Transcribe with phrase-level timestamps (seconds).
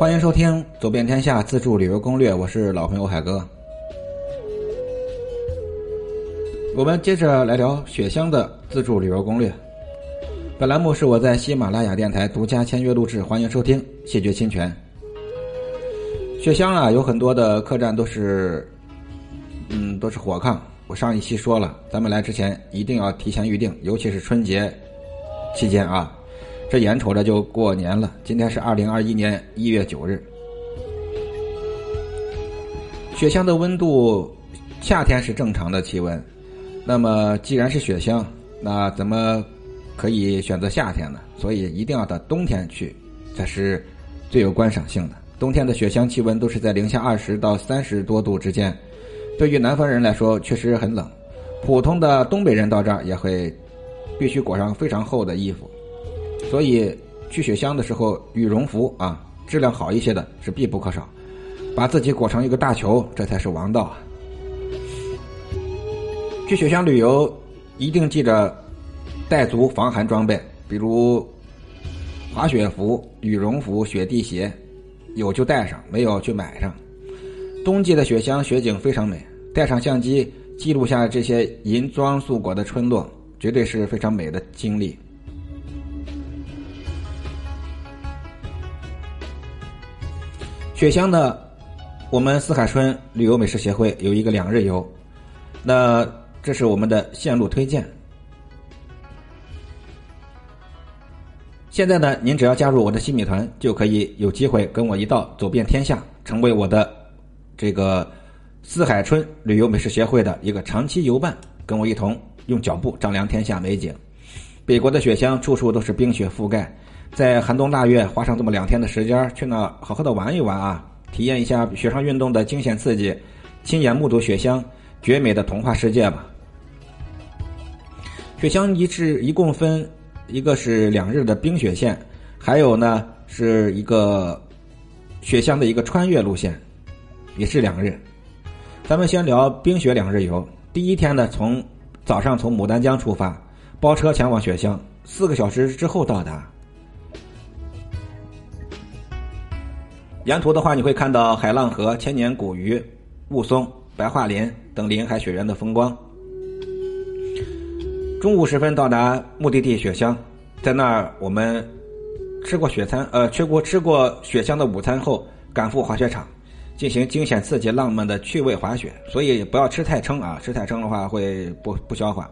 [0.00, 0.48] 欢迎收听
[0.80, 3.46] 《走遍天下自助旅游攻略》，我是老朋友海哥。
[6.74, 9.52] 我们接着来聊雪乡的自助旅游攻略。
[10.58, 14.74] 本栏目是我在喜马拉雅电台独家签约录制，欢迎收听，谢绝侵权。
[16.40, 18.66] 雪乡啊，有很多的客栈都是，
[19.68, 20.56] 嗯，都是火炕。
[20.86, 24.72] 我上一期说了，咱们来之前一定要提前预定，尤其是春节
[25.54, 26.16] 期间啊。
[26.70, 30.22] 这眼瞅着就过年了，今天是二零二一年一月九日。
[33.16, 34.32] 雪乡的温度，
[34.80, 36.22] 夏天是正常的气温。
[36.86, 38.24] 那么既然是雪乡，
[38.62, 39.44] 那怎么
[39.96, 41.18] 可以选择夏天呢？
[41.36, 42.94] 所以一定要到冬天去，
[43.34, 43.84] 才是
[44.30, 45.16] 最有观赏性的。
[45.40, 48.72] 冬天的雪乡气温都是在零下二十到三十多度之间，
[49.36, 51.10] 对于南方人来说确实很冷。
[51.64, 53.52] 普通的东北人到这儿也会
[54.20, 55.68] 必须裹上非常厚的衣服。
[56.50, 56.92] 所以
[57.30, 61.08] 去雪乡的时候，羽绒服啊，质量好一些的是必不可少。
[61.76, 63.98] 把自己裹成一个大球，这才是王道啊！
[66.48, 67.32] 去雪乡旅游，
[67.78, 68.52] 一定记着
[69.28, 70.38] 带足防寒装备，
[70.68, 71.24] 比如
[72.34, 74.52] 滑雪服、羽绒服、雪地鞋，
[75.14, 76.74] 有就带上，没有去买上。
[77.64, 84.98] 冬季的雪乡雪景非常美，带上相机记录下这些银装素裹的村落，绝对是非常美的经历。
[90.80, 91.38] 雪乡的，
[92.08, 94.82] 我们四海春旅游美食协会有一个两日游，
[95.62, 96.10] 那
[96.42, 97.86] 这是我们的线路推荐。
[101.68, 106.90] 现在呢，您只要加入我的新米团，就可以有机会跟我一道走遍天下，成为我的
[107.58, 108.10] 这个
[108.62, 113.94] 四海春旅游美食协会的一个长期游伴，跟我一同用脚步丈量天下美景。
[114.64, 116.74] 北国的雪乡处处都是冰雪覆盖。
[117.12, 123.14] 在寒冬腊月花上这么两天的时间去那好好的玩一玩啊，体验一下雪上运动的惊险刺激，
[123.62, 124.64] 亲眼目睹雪乡
[125.02, 126.24] 绝美的童话世界吧。
[128.38, 129.86] 雪乡一是一共分
[130.28, 131.98] 一个是两日的冰雪线，
[132.38, 134.40] 还有呢是一个
[135.20, 136.58] 雪乡的一个穿越路线，
[137.36, 138.00] 也是两日。
[138.84, 140.48] 咱们先聊冰雪两日游。
[140.72, 141.62] 第一天呢，从
[142.04, 143.36] 早上从牡丹江出发，
[143.78, 146.48] 包车前往雪乡，四个小时之后到达。
[150.30, 152.80] 沿途的话，你会看到海浪河、千年古鱼、
[153.30, 155.90] 雾凇、白桦林等林海雪原的风光。
[158.22, 160.16] 中午时分到达目的地雪乡，
[160.62, 161.68] 在那儿我们
[162.44, 166.24] 吃过雪餐，呃，吃过吃过雪乡的午餐后，赶赴滑雪场
[166.76, 168.92] 进行惊险刺激、浪漫的趣味滑雪。
[169.08, 172.30] 所以不要吃太撑啊，吃太撑的话会不不消化。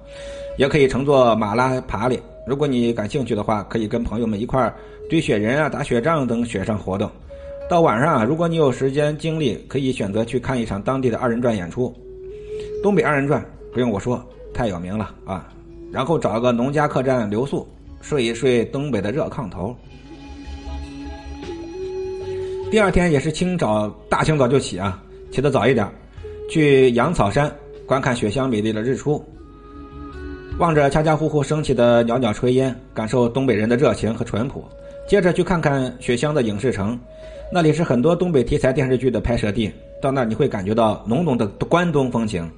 [0.56, 2.16] 也可以乘坐马拉爬犁，
[2.46, 4.72] 如果你感兴趣的话，可以跟朋友们一块
[5.10, 7.10] 堆雪人啊、打雪仗等雪上活动。
[7.68, 11.94] 到晚上啊，如果你有时间精力，可以选择去看一场当地的二人转演出。
[12.82, 15.52] 东北二人转不用我说，太有名了啊！
[15.92, 17.68] 然后找个农家客栈留宿，
[18.00, 19.76] 睡一睡东北的热炕头。
[22.70, 25.86] 第二天也是清早，大清早就起啊，起得早一点，
[26.48, 29.22] 去羊草山观看雪乡美丽的日出，
[30.58, 34.64] 望着家家户户升起的袅袅炊烟，感受东北人的热情和淳朴。
[35.06, 36.98] 接着去看看雪乡的影视城。
[37.50, 42.50] 那里是很多东北题材电视剧的拍摄地，到那你会感觉到浓浓的关东风情，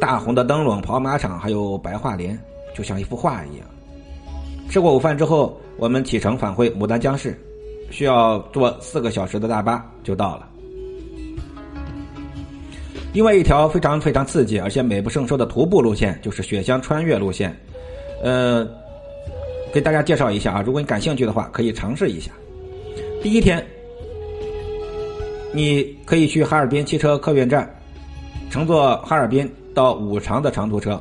[0.00, 2.38] 大红的灯笼、跑马场，还有白桦林，
[2.72, 3.66] 就像一幅画一样。
[4.70, 7.36] 吃过午饭之后，我们启程返回牡丹江市，
[7.90, 10.48] 需要坐四个小时的大巴就到了。
[13.14, 17.56] 另外一条非常非常刺激而且美不胜收的徒步路线，就是雪乡穿越路线。
[18.22, 18.68] 呃，
[19.72, 22.32] 给大家介绍一下啊，如果你感兴趣的话，可以尝试一下。
[23.22, 23.64] 第一天。
[25.56, 27.72] 你可以去哈尔滨汽车客运站，
[28.50, 31.00] 乘坐哈尔滨到五常的长途车，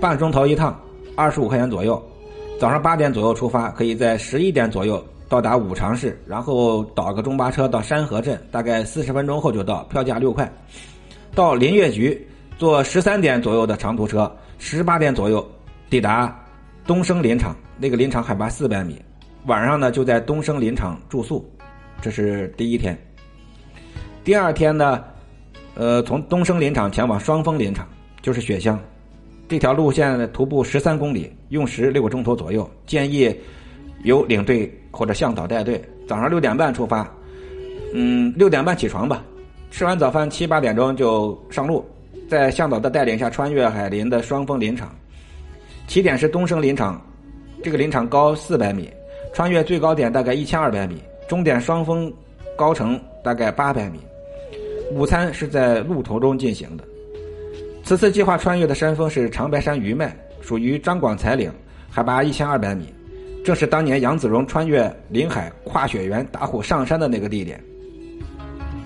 [0.00, 0.80] 半钟头一趟，
[1.16, 2.00] 二十五块钱左右。
[2.60, 10.48] 早上八点左右出发，可以在十一点左右到达五常市，然后倒个中巴车到山河镇，大概四十分钟后就到，票价六块。
[11.34, 12.26] 到林业局
[12.58, 15.48] 坐十三点左右的长途车，十八点左右
[15.88, 16.36] 抵达
[16.86, 19.00] 东升林场，那个林场海拔四百米，
[19.46, 21.48] 晚上呢就在东升林场住宿，
[22.00, 22.98] 这是第一天。
[24.22, 25.02] 第二天呢，
[25.74, 27.88] 呃，从东升林场前往双峰林场，
[28.20, 28.78] 就是雪乡，
[29.48, 32.68] 这条路线徒步十三公里，用时六个钟头左右。
[32.86, 33.34] 建议
[34.02, 35.82] 有领队或者向导带队。
[36.06, 37.08] 早上六点半出发，
[37.94, 39.24] 嗯，六点半起床吧，
[39.70, 41.84] 吃完早饭七八点钟就上路，
[42.28, 44.94] 在向导的带领下穿越海林的双峰林场。
[45.86, 47.00] 起点是东升林场，
[47.62, 48.90] 这个林场高四百米，
[49.32, 52.12] 穿越最高点大概一千二百米，终点双峰。
[52.56, 53.98] 高程大概八百米。
[54.92, 56.84] 午餐是在路途中进行的。
[57.82, 61.50] 此次计划穿越的山峰是长白山余脉，属于张广才岭，
[61.88, 62.92] 海拔一千二百米，
[63.42, 67.58] 正是当年杨子荣穿越林海跨雪原打虎上山的那个地点。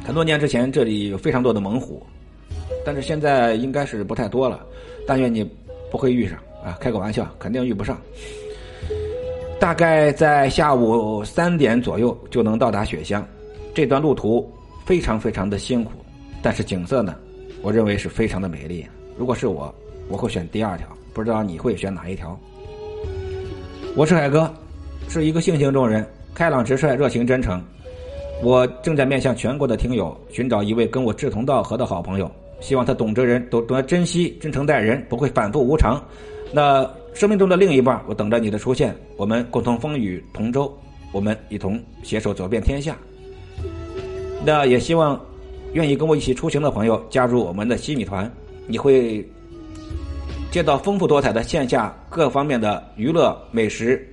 [0.05, 2.05] 很多年之前，这里有非常多的猛虎，
[2.85, 4.61] 但是现在应该是不太多了。
[5.07, 5.43] 但愿你
[5.91, 6.77] 不会遇上啊！
[6.79, 7.99] 开个玩笑，肯定遇不上。
[9.59, 13.27] 大概在下午三点左右就能到达雪乡，
[13.75, 14.47] 这段路途
[14.85, 15.93] 非常非常的辛苦，
[16.43, 17.17] 但是景色呢？
[17.63, 18.87] 我认为是非常的美丽。
[19.17, 19.75] 如果是我，
[20.09, 20.87] 我会选第二条。
[21.15, 22.39] 不知道你会选哪一条？
[23.97, 24.53] 我是海哥，
[25.09, 27.63] 是一个性情中人，开朗直率，热情真诚。
[28.43, 36.03] 我正在面向全国的听友寻找一位跟我志同道合的好朋友，希望他懂得人，懂得珍惜，真诚待人，不会反复无常。
[36.53, 40.73] 那生命中的另一半，我等着你的出现，我们共同风雨同舟，
[41.13, 42.97] 我们一同携手走遍天下。
[44.45, 45.21] 那也希望。
[45.73, 48.33] 愿意跟我一起出行的朋友加入我们的西米团，
[48.69, 49.29] 你会
[50.49, 54.09] 接到丰富多彩的线下各方面的娱乐、美食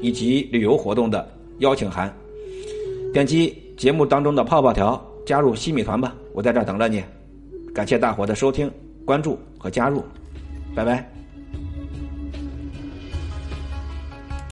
[0.00, 2.14] 以及旅游活动的邀请函。
[3.12, 6.14] 点击节目当中的泡泡条，加入西米团吧！
[6.32, 7.02] 我在这儿等着你。
[7.74, 8.70] 感谢大伙的收听、
[9.04, 10.02] 关注和加入，
[10.74, 11.10] 拜拜。